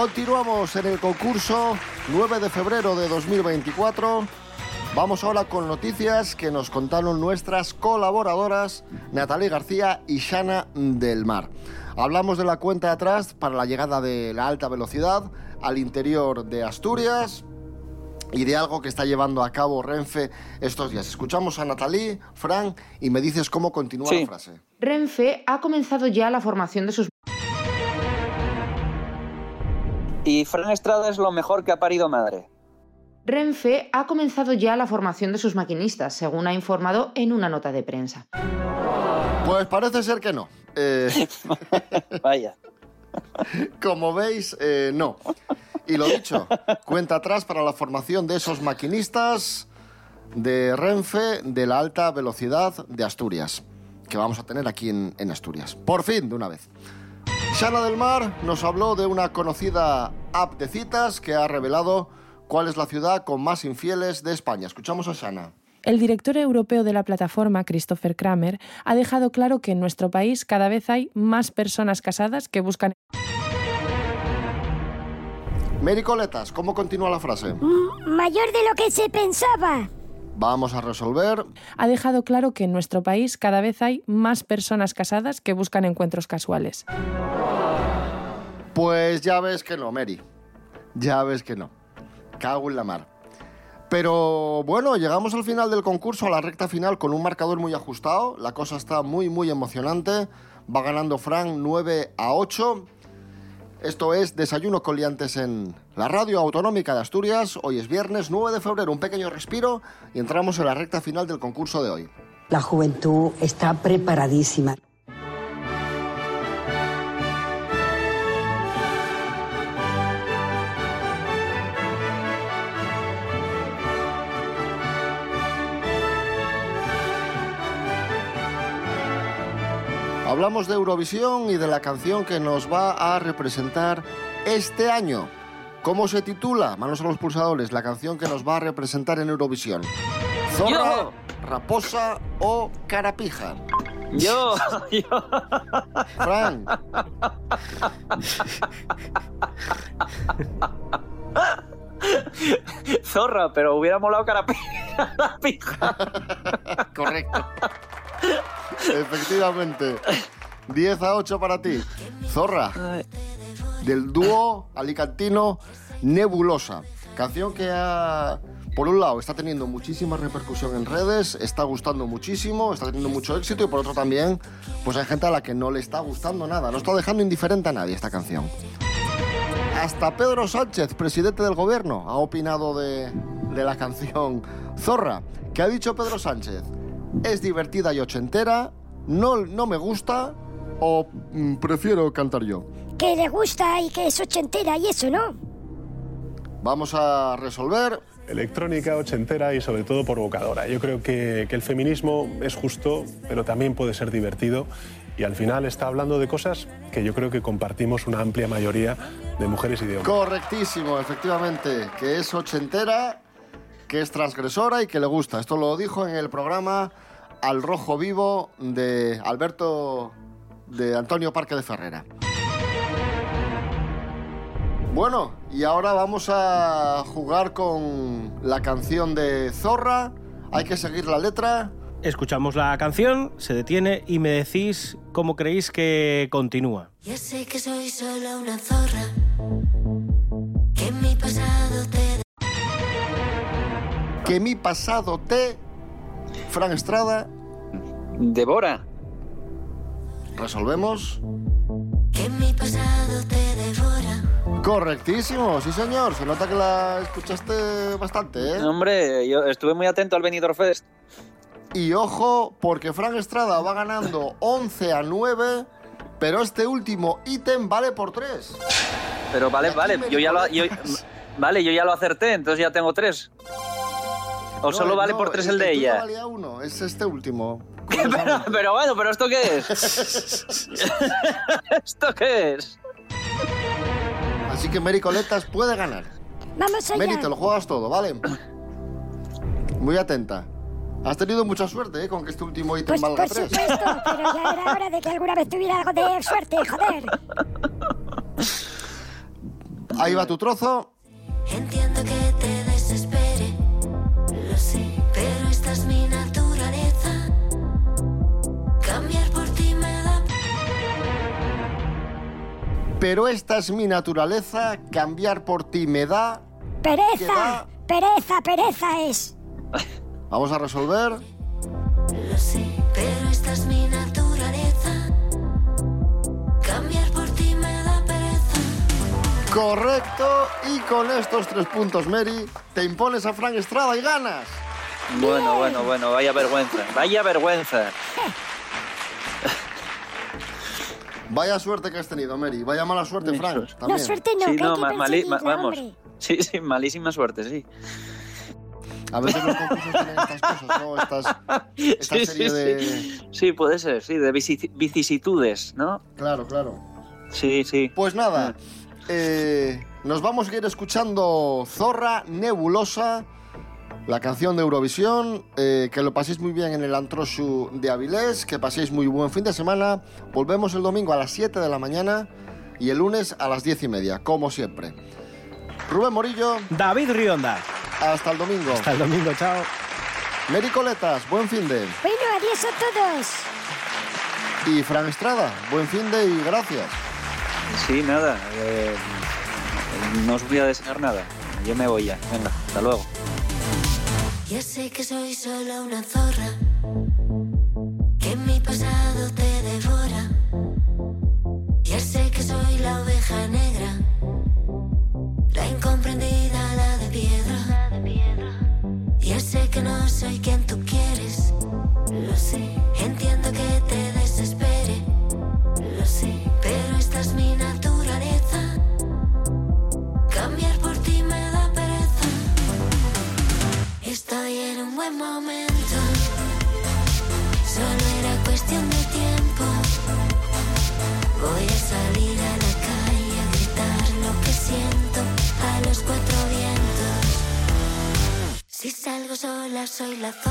Continuamos 0.00 0.74
en 0.76 0.86
el 0.86 0.98
concurso 0.98 1.76
9 2.08 2.40
de 2.40 2.48
febrero 2.48 2.96
de 2.96 3.06
2024. 3.06 4.26
Vamos 4.96 5.22
ahora 5.22 5.44
con 5.44 5.68
noticias 5.68 6.34
que 6.34 6.50
nos 6.50 6.70
contaron 6.70 7.20
nuestras 7.20 7.74
colaboradoras 7.74 8.82
Natalie 9.12 9.50
García 9.50 10.02
y 10.06 10.16
Shana 10.16 10.68
del 10.72 11.26
Mar. 11.26 11.50
Hablamos 11.98 12.38
de 12.38 12.46
la 12.46 12.56
cuenta 12.56 12.92
atrás 12.92 13.34
para 13.34 13.54
la 13.56 13.66
llegada 13.66 14.00
de 14.00 14.32
la 14.32 14.48
alta 14.48 14.68
velocidad 14.68 15.30
al 15.60 15.76
interior 15.76 16.46
de 16.46 16.64
Asturias 16.64 17.44
y 18.32 18.46
de 18.46 18.56
algo 18.56 18.80
que 18.80 18.88
está 18.88 19.04
llevando 19.04 19.44
a 19.44 19.52
cabo 19.52 19.82
Renfe 19.82 20.30
estos 20.62 20.92
días. 20.92 21.08
Escuchamos 21.08 21.58
a 21.58 21.66
Natalie, 21.66 22.20
Fran, 22.32 22.74
y 23.00 23.10
me 23.10 23.20
dices 23.20 23.50
cómo 23.50 23.70
continúa 23.70 24.10
la 24.10 24.26
frase. 24.26 24.62
Renfe 24.80 25.44
ha 25.46 25.60
comenzado 25.60 26.06
ya 26.06 26.30
la 26.30 26.40
formación 26.40 26.86
de 26.86 26.92
sus 26.92 27.09
Y 30.24 30.44
Fran 30.44 30.70
Estrada 30.70 31.08
es 31.08 31.18
lo 31.18 31.32
mejor 31.32 31.64
que 31.64 31.72
ha 31.72 31.78
parido 31.78 32.08
madre. 32.08 32.48
Renfe 33.24 33.88
ha 33.92 34.06
comenzado 34.06 34.52
ya 34.52 34.76
la 34.76 34.86
formación 34.86 35.32
de 35.32 35.38
sus 35.38 35.54
maquinistas, 35.54 36.14
según 36.14 36.46
ha 36.46 36.52
informado 36.52 37.12
en 37.14 37.32
una 37.32 37.48
nota 37.48 37.72
de 37.72 37.82
prensa. 37.82 38.26
Pues 39.46 39.66
parece 39.66 40.02
ser 40.02 40.20
que 40.20 40.32
no. 40.32 40.48
Eh, 40.76 41.28
Vaya. 42.22 42.54
Como 43.82 44.12
veis, 44.14 44.56
eh, 44.60 44.90
no. 44.94 45.16
Y 45.86 45.96
lo 45.96 46.06
dicho, 46.06 46.46
cuenta 46.84 47.16
atrás 47.16 47.44
para 47.44 47.62
la 47.62 47.72
formación 47.72 48.26
de 48.26 48.36
esos 48.36 48.60
maquinistas 48.62 49.68
de 50.34 50.76
Renfe 50.76 51.42
de 51.42 51.66
la 51.66 51.78
alta 51.78 52.10
velocidad 52.12 52.86
de 52.86 53.04
Asturias, 53.04 53.64
que 54.08 54.16
vamos 54.16 54.38
a 54.38 54.44
tener 54.44 54.68
aquí 54.68 54.90
en, 54.90 55.14
en 55.18 55.30
Asturias. 55.30 55.74
Por 55.74 56.02
fin, 56.02 56.28
de 56.28 56.34
una 56.36 56.48
vez. 56.48 56.68
Shana 57.60 57.82
del 57.82 57.96
Mar 57.96 58.34
nos 58.42 58.64
habló 58.64 58.94
de 58.94 59.06
una 59.06 59.32
conocida 59.32 60.12
app 60.32 60.58
de 60.58 60.66
citas 60.66 61.20
que 61.20 61.34
ha 61.34 61.46
revelado 61.46 62.08
cuál 62.48 62.68
es 62.68 62.76
la 62.76 62.86
ciudad 62.86 63.24
con 63.24 63.42
más 63.42 63.64
infieles 63.64 64.22
de 64.22 64.32
España. 64.32 64.66
Escuchamos 64.66 65.08
a 65.08 65.12
Shana. 65.12 65.52
El 65.82 65.98
director 65.98 66.36
europeo 66.36 66.84
de 66.84 66.92
la 66.92 67.04
plataforma, 67.04 67.64
Christopher 67.64 68.16
Kramer, 68.16 68.58
ha 68.84 68.94
dejado 68.94 69.30
claro 69.30 69.60
que 69.60 69.72
en 69.72 69.80
nuestro 69.80 70.10
país 70.10 70.44
cada 70.44 70.68
vez 70.68 70.90
hay 70.90 71.10
más 71.14 71.50
personas 71.50 72.02
casadas 72.02 72.48
que 72.48 72.60
buscan... 72.60 72.92
Mary 75.82 76.02
Coletas, 76.02 76.52
¿cómo 76.52 76.74
continúa 76.74 77.08
la 77.08 77.20
frase? 77.20 77.54
Mayor 77.54 78.52
de 78.52 78.68
lo 78.68 78.74
que 78.76 78.90
se 78.90 79.08
pensaba. 79.08 79.88
Vamos 80.40 80.72
a 80.72 80.80
resolver. 80.80 81.44
Ha 81.76 81.86
dejado 81.86 82.24
claro 82.24 82.52
que 82.52 82.64
en 82.64 82.72
nuestro 82.72 83.02
país 83.02 83.36
cada 83.36 83.60
vez 83.60 83.82
hay 83.82 84.02
más 84.06 84.42
personas 84.42 84.94
casadas 84.94 85.42
que 85.42 85.52
buscan 85.52 85.84
encuentros 85.84 86.26
casuales. 86.26 86.86
Pues 88.72 89.20
ya 89.20 89.38
ves 89.40 89.62
que 89.62 89.76
no, 89.76 89.92
Mary. 89.92 90.18
Ya 90.94 91.22
ves 91.24 91.42
que 91.42 91.56
no. 91.56 91.68
Cago 92.38 92.70
en 92.70 92.76
la 92.76 92.84
mar. 92.84 93.06
Pero 93.90 94.64
bueno, 94.64 94.96
llegamos 94.96 95.34
al 95.34 95.44
final 95.44 95.70
del 95.70 95.82
concurso, 95.82 96.26
a 96.26 96.30
la 96.30 96.40
recta 96.40 96.68
final, 96.68 96.96
con 96.96 97.12
un 97.12 97.22
marcador 97.22 97.58
muy 97.58 97.74
ajustado. 97.74 98.38
La 98.38 98.52
cosa 98.52 98.76
está 98.76 99.02
muy, 99.02 99.28
muy 99.28 99.50
emocionante. 99.50 100.26
Va 100.74 100.80
ganando 100.80 101.18
Frank 101.18 101.50
9 101.54 102.14
a 102.16 102.32
8. 102.32 102.86
Esto 103.82 104.12
es 104.12 104.36
Desayuno 104.36 104.82
con 104.82 104.96
Liantes 104.96 105.38
en 105.38 105.74
la 105.96 106.06
radio 106.06 106.38
autonómica 106.40 106.94
de 106.94 107.00
Asturias. 107.00 107.58
Hoy 107.62 107.78
es 107.78 107.88
viernes 107.88 108.30
9 108.30 108.52
de 108.52 108.60
febrero, 108.60 108.92
un 108.92 108.98
pequeño 108.98 109.30
respiro 109.30 109.80
y 110.12 110.18
entramos 110.18 110.58
en 110.58 110.66
la 110.66 110.74
recta 110.74 111.00
final 111.00 111.26
del 111.26 111.38
concurso 111.38 111.82
de 111.82 111.88
hoy. 111.88 112.08
La 112.50 112.60
juventud 112.60 113.32
está 113.40 113.72
preparadísima. 113.72 114.76
Hablamos 130.30 130.68
de 130.68 130.74
Eurovisión 130.74 131.50
y 131.50 131.56
de 131.56 131.66
la 131.66 131.80
canción 131.80 132.24
que 132.24 132.38
nos 132.38 132.72
va 132.72 132.92
a 132.92 133.18
representar 133.18 134.04
este 134.46 134.88
año. 134.88 135.28
¿Cómo 135.82 136.06
se 136.06 136.22
titula? 136.22 136.76
Manos 136.76 137.00
a 137.00 137.04
los 137.04 137.18
pulsadores, 137.18 137.72
la 137.72 137.82
canción 137.82 138.16
que 138.16 138.28
nos 138.28 138.46
va 138.46 138.58
a 138.58 138.60
representar 138.60 139.18
en 139.18 139.28
Eurovisión. 139.28 139.82
Zorra, 140.52 141.10
raposa 141.42 142.20
o 142.38 142.70
carapija. 142.86 143.56
Yo, 144.12 144.54
yo. 144.92 145.24
Fran. 146.14 146.64
Zorra, 153.02 153.52
pero 153.52 153.74
hubiera 153.74 153.98
molado 153.98 154.24
carapija. 154.24 155.16
Correcto. 156.94 157.46
Efectivamente. 158.94 159.96
10 160.68 161.02
a 161.02 161.16
8 161.16 161.40
para 161.40 161.60
ti. 161.60 161.82
Zorra. 162.28 162.72
Del 163.84 164.12
dúo 164.12 164.68
alicantino 164.74 165.58
Nebulosa. 166.02 166.82
Canción 167.16 167.52
que 167.52 167.68
ha, 167.70 168.40
por 168.74 168.88
un 168.88 169.00
lado 169.00 169.20
está 169.20 169.34
teniendo 169.34 169.66
muchísima 169.66 170.16
repercusión 170.16 170.74
en 170.76 170.86
redes, 170.86 171.34
está 171.34 171.64
gustando 171.64 172.06
muchísimo, 172.06 172.72
está 172.72 172.86
teniendo 172.86 173.08
mucho 173.08 173.36
éxito 173.36 173.64
y 173.64 173.66
por 173.66 173.80
otro 173.80 173.92
también, 173.92 174.40
pues 174.84 174.96
hay 174.96 175.04
gente 175.04 175.26
a 175.26 175.30
la 175.30 175.42
que 175.42 175.54
no 175.54 175.70
le 175.70 175.80
está 175.80 176.00
gustando 176.00 176.46
nada, 176.46 176.70
no 176.70 176.78
está 176.78 176.94
dejando 176.94 177.22
indiferente 177.22 177.68
a 177.68 177.72
nadie 177.72 177.94
esta 177.94 178.10
canción. 178.10 178.48
Hasta 179.82 180.16
Pedro 180.16 180.46
Sánchez, 180.46 180.94
presidente 180.94 181.42
del 181.42 181.54
gobierno, 181.54 182.08
ha 182.08 182.16
opinado 182.16 182.78
de, 182.78 183.12
de 183.54 183.64
la 183.64 183.76
canción 183.76 184.42
Zorra. 184.78 185.22
¿Qué 185.52 185.62
ha 185.62 185.68
dicho 185.68 185.94
Pedro 185.94 186.18
Sánchez? 186.18 186.62
Es 187.24 187.42
divertida 187.42 187.92
y 187.92 188.00
ochentera, 188.00 188.72
no, 189.06 189.36
no 189.44 189.66
me 189.66 189.76
gusta 189.76 190.34
o 190.80 191.06
mm, 191.32 191.56
prefiero 191.56 192.12
cantar 192.12 192.44
yo. 192.44 192.66
Que 192.98 193.16
le 193.16 193.28
gusta 193.28 193.80
y 193.80 193.90
que 193.90 194.06
es 194.06 194.20
ochentera 194.20 194.76
y 194.76 194.86
eso, 194.88 195.10
¿no? 195.10 195.34
Vamos 196.62 196.94
a 196.94 197.36
resolver. 197.36 198.00
Electrónica, 198.28 198.96
ochentera 198.96 199.54
y 199.54 199.60
sobre 199.60 199.82
todo 199.82 200.04
provocadora. 200.04 200.68
Yo 200.68 200.78
creo 200.78 201.02
que, 201.02 201.46
que 201.48 201.56
el 201.56 201.62
feminismo 201.62 202.30
es 202.42 202.54
justo, 202.54 203.04
pero 203.28 203.44
también 203.44 203.74
puede 203.74 203.94
ser 203.94 204.10
divertido 204.10 204.66
y 205.20 205.24
al 205.24 205.34
final 205.34 205.66
está 205.66 205.86
hablando 205.86 206.18
de 206.18 206.28
cosas 206.28 206.66
que 206.92 207.04
yo 207.04 207.14
creo 207.14 207.30
que 207.30 207.42
compartimos 207.42 208.06
una 208.06 208.20
amplia 208.20 208.48
mayoría 208.48 208.96
de 209.38 209.48
mujeres 209.48 209.82
y 209.82 209.86
de 209.86 209.98
hombres. 209.98 210.14
Correctísimo, 210.14 210.98
efectivamente, 210.98 211.88
que 211.98 212.18
es 212.18 212.32
ochentera, 212.32 213.20
que 213.90 214.00
es 214.00 214.12
transgresora 214.12 214.84
y 214.84 214.86
que 214.86 215.00
le 215.00 215.06
gusta. 215.06 215.40
Esto 215.40 215.56
lo 215.56 215.76
dijo 215.76 216.06
en 216.06 216.14
el 216.14 216.30
programa 216.30 216.92
Al 217.42 217.60
Rojo 217.60 217.98
Vivo 217.98 218.50
de 218.58 219.20
Alberto, 219.24 220.12
de 220.68 220.96
Antonio 220.96 221.32
Parque 221.32 221.56
de 221.56 221.62
Ferrera. 221.64 222.04
Bueno, 224.94 225.34
y 225.50 225.64
ahora 225.64 225.92
vamos 225.92 226.30
a 226.32 227.02
jugar 227.04 227.52
con 227.52 228.32
la 228.44 228.62
canción 228.62 229.16
de 229.16 229.50
Zorra. 229.50 230.12
Hay 230.52 230.64
que 230.64 230.76
seguir 230.76 231.06
la 231.06 231.18
letra. 231.18 231.72
Escuchamos 232.02 232.54
la 232.54 232.78
canción, 232.78 233.32
se 233.38 233.54
detiene 233.54 234.04
y 234.06 234.20
me 234.20 234.30
decís 234.30 234.96
cómo 235.12 235.34
creéis 235.34 235.72
que 235.72 236.28
continúa. 236.30 236.92
Ya 237.02 237.16
sé 237.16 237.44
que 237.44 237.58
soy 237.58 237.90
solo 237.90 238.38
una 238.38 238.56
zorra, 238.56 239.02
Que 244.30 244.38
mi 244.38 244.54
pasado 244.54 245.18
te... 245.18 245.58
Fran 246.50 246.70
Estrada. 246.70 247.26
Devora. 248.16 248.84
Resolvemos. 250.36 251.20
que 252.12 252.28
mi 252.30 252.52
pasado 252.54 253.24
te 253.28 253.56
devora. 253.56 254.62
Correctísimo, 254.62 255.60
sí 255.60 255.72
señor. 255.72 256.14
Se 256.14 256.24
nota 256.24 256.46
que 256.46 256.54
la 256.54 257.00
escuchaste 257.02 257.96
bastante, 257.96 258.38
¿eh? 258.52 258.62
Hombre, 258.62 259.28
yo 259.28 259.42
estuve 259.46 259.74
muy 259.74 259.86
atento 259.88 260.14
al 260.14 260.22
Benidorm 260.22 260.54
Fest. 260.54 260.84
Y 261.74 261.92
ojo, 261.94 262.54
porque 262.60 262.92
Fran 262.92 263.16
Estrada 263.16 263.60
va 263.60 263.74
ganando 263.74 264.36
11 264.38 264.92
a 264.92 265.02
9, 265.02 265.66
pero 266.20 266.40
este 266.42 266.68
último 266.68 267.18
ítem 267.24 267.68
vale 267.68 267.90
por 267.90 268.12
3. 268.12 268.56
Pero 269.32 269.50
vale, 269.50 269.70
vale, 269.72 269.98
yo 270.08 270.20
ya 270.20 270.30
lo, 270.30 270.46
yo- 270.46 270.66
vale, 271.36 271.64
yo 271.64 271.72
ya 271.72 271.84
lo 271.84 271.92
acerté, 271.92 272.34
entonces 272.34 272.60
ya 272.60 272.70
tengo 272.70 272.92
tres. 272.94 273.32
O 274.62 274.72
solo 274.72 274.94
vale 274.96 275.14
por 275.14 275.30
tres 275.30 275.46
el 275.46 275.58
de 275.58 275.68
tuyo 275.68 275.78
ella. 275.80 275.94
valía 276.00 276.26
uno, 276.26 276.62
es 276.62 276.80
este 276.82 277.04
último. 277.04 277.62
pero, 277.88 278.42
pero 278.52 278.72
bueno, 278.72 278.94
pero 278.96 279.10
¿esto 279.10 279.28
qué 279.28 279.58
es? 279.58 279.70
¿Esto 281.84 282.14
qué 282.14 282.54
es? 282.54 282.78
Así 284.52 284.68
que 284.68 284.80
Mary 284.80 285.00
Coletas 285.00 285.44
puede 285.46 285.76
ganar. 285.76 286.04
Vamos 286.58 286.90
allá. 286.90 287.06
Mary, 287.06 287.18
te 287.20 287.28
lo 287.28 287.36
juegas 287.36 287.66
todo, 287.66 287.88
¿vale? 287.88 288.14
Muy 289.80 289.96
atenta. 289.96 290.44
Has 291.04 291.16
tenido 291.16 291.46
mucha 291.46 291.66
suerte, 291.66 292.04
¿eh? 292.04 292.08
Con 292.08 292.24
que 292.24 292.30
este 292.30 292.44
último 292.44 292.76
ítem 292.76 292.88
Pues 292.88 293.00
valga 293.00 293.24
por 293.24 293.32
3. 293.34 293.50
supuesto, 293.50 293.84
pero 294.04 294.34
ya 294.34 294.52
era 294.52 294.72
hora 294.72 294.90
de 294.90 295.00
que 295.00 295.08
alguna 295.08 295.34
vez 295.34 295.48
tuviera 295.48 295.80
algo 295.80 295.92
de 295.94 296.22
suerte, 296.22 296.56
joder. 296.68 297.04
Ahí 299.98 300.14
va 300.14 300.26
tu 300.26 300.36
trozo. 300.36 300.92
Entiendo 301.50 301.79
Pero 313.00 313.28
esta 313.28 313.56
es 313.56 313.70
mi 313.70 313.86
naturaleza, 313.86 314.78
cambiar 314.92 315.42
por 315.42 315.64
ti 315.64 315.86
me 315.86 316.04
da. 316.04 316.42
Pereza, 316.82 317.66
pereza, 317.88 318.42
pereza 318.44 319.00
es. 319.00 319.36
Vamos 320.28 320.52
a 320.52 320.58
resolver. 320.58 321.12
Lo 321.12 322.38
sé, 322.38 322.66
pero 322.92 323.30
esta 323.30 323.52
es 323.52 323.64
mi 323.64 323.88
naturaleza. 323.88 325.08
Cambiar 326.62 327.10
por 327.12 327.28
ti 327.30 327.54
me 327.54 327.82
da 327.84 328.04
pereza. 328.04 329.54
Correcto. 329.54 330.48
Y 330.70 330.78
con 330.80 331.10
estos 331.10 331.48
tres 331.48 331.66
puntos, 331.68 332.06
Mary, 332.06 332.44
te 332.74 332.84
impones 332.84 333.24
a 333.24 333.32
Frank 333.32 333.54
Estrada 333.54 333.96
y 333.96 334.02
ganas. 334.02 334.44
Bueno, 335.20 335.56
bueno, 335.56 335.82
bueno, 335.84 336.12
vaya 336.12 336.32
vergüenza, 336.32 336.84
vaya 336.94 337.22
vergüenza. 337.22 337.90
Vaya 341.30 341.58
suerte 341.58 341.90
que 341.90 341.98
has 341.98 342.08
tenido, 342.08 342.36
Mary. 342.36 342.62
Vaya 342.62 342.84
mala 342.84 343.04
suerte, 343.04 343.32
Frank. 343.34 343.68
También. 343.78 343.98
sí, 344.00 344.56
no, 344.58 344.76
ma- 344.76 344.92
mali- 344.92 345.24
ma- 345.26 345.38
vamos. 345.42 345.78
Sí, 346.18 346.36
sí, 346.42 346.60
malísima 346.60 347.12
suerte, 347.12 347.44
sí. 347.48 347.64
A 349.10 349.20
veces 349.20 349.42
los 349.42 349.56
concursos 349.56 349.90
tienen 349.92 350.18
estas 350.18 350.40
cosas, 350.42 350.80
¿no? 350.82 351.02
Estas, 351.02 351.26
esta 351.76 352.14
Sí, 352.16 352.26
serie 352.26 352.50
sí, 352.50 352.54
de... 352.54 353.20
sí. 353.32 353.52
Puede 353.54 353.78
ser, 353.78 354.02
sí, 354.02 354.18
de 354.18 354.30
vici- 354.30 354.70
vicisitudes, 354.74 355.74
¿no? 355.76 356.02
Claro, 356.16 356.46
claro. 356.46 356.78
Sí, 357.30 357.64
sí. 357.64 357.90
Pues 357.94 358.14
nada, 358.14 358.54
eh, 359.08 359.82
nos 360.04 360.20
vamos 360.20 360.50
a 360.50 360.56
ir 360.56 360.64
escuchando 360.66 361.64
Zorra 361.66 362.22
Nebulosa, 362.28 363.24
la 364.06 364.20
canción 364.20 364.56
de 364.56 364.62
Eurovisión. 364.62 365.44
eh, 365.56 365.88
que 365.92 366.02
lo 366.02 366.12
paséis 366.12 366.38
muy 366.38 366.52
bien 366.52 366.72
en 366.72 366.82
el 366.82 366.94
Antroshu 366.94 367.70
de 367.74 367.90
Avilés, 367.90 368.46
que 368.46 368.58
paséis 368.58 368.90
muy 368.90 369.06
buen 369.06 369.30
fin 369.30 369.44
de 369.44 369.52
semana. 369.52 370.02
Volvemos 370.32 370.74
el 370.74 370.82
domingo 370.82 371.12
a 371.12 371.16
las 371.16 371.30
7 371.30 371.60
de 371.60 371.68
la 371.68 371.78
mañana 371.78 372.28
y 372.78 372.90
el 372.90 372.98
lunes 372.98 373.36
a 373.38 373.48
las 373.48 373.62
10 373.62 373.82
y 373.84 373.88
media, 373.88 374.18
como 374.20 374.50
siempre. 374.50 374.94
Rubén 375.90 376.12
Morillo. 376.12 376.56
David 376.70 377.10
Rionda. 377.12 377.58
Hasta 378.00 378.32
el 378.32 378.38
domingo. 378.38 378.72
Hasta 378.72 378.92
el 378.92 378.98
domingo, 378.98 379.32
chao. 379.38 379.62
Mary 380.48 380.68
Coletas, 380.68 381.28
buen 381.30 381.48
fin 381.48 381.68
de. 381.68 381.86
Bueno, 382.02 382.18
adiós 382.36 382.64
a 382.64 382.70
todos. 384.66 384.74
Y 384.76 384.82
Fran 384.82 385.06
Estrada, 385.08 385.52
buen 385.70 385.86
fin 385.86 386.10
de 386.10 386.24
y 386.26 386.42
gracias. 386.44 386.86
Sí, 387.86 388.02
nada. 388.02 388.36
eh, 388.56 388.94
no 390.26 390.34
os 390.34 390.48
voy 390.48 390.58
a 390.58 390.66
desear 390.66 391.00
nada. 391.00 391.22
Yo 391.66 391.74
me 391.76 391.86
voy 391.86 392.06
ya. 392.06 392.18
Venga, 392.32 392.50
hasta 392.66 392.80
luego. 392.80 393.04
Ya 394.50 394.60
sé 394.60 394.90
que 394.90 395.04
soy 395.04 395.32
solo 395.32 395.84
una 395.84 396.02
zorra, 396.02 396.50
que 398.18 398.34
mi 398.34 398.58
pasado 398.58 399.30
te 399.32 399.62
devora. 399.62 400.28
Ya 401.84 402.00
sé 402.00 402.28
que 402.32 402.42
soy 402.42 402.78
la 402.78 403.00
oveja 403.00 403.46
negra, 403.46 403.92
la 405.54 405.68
incomprendida, 405.68 406.74
la 406.74 406.98
de 406.98 407.08
piedra. 407.10 407.90
Ya 409.20 409.38
sé 409.38 409.68
que 409.68 409.82
no 409.82 410.08
soy 410.08 410.40
quien 410.40 410.66
tú 410.66 410.80
quieres, 410.84 411.54
lo 412.10 412.34
sé. 412.34 412.69
Soy 440.00 440.16
la 440.16 440.49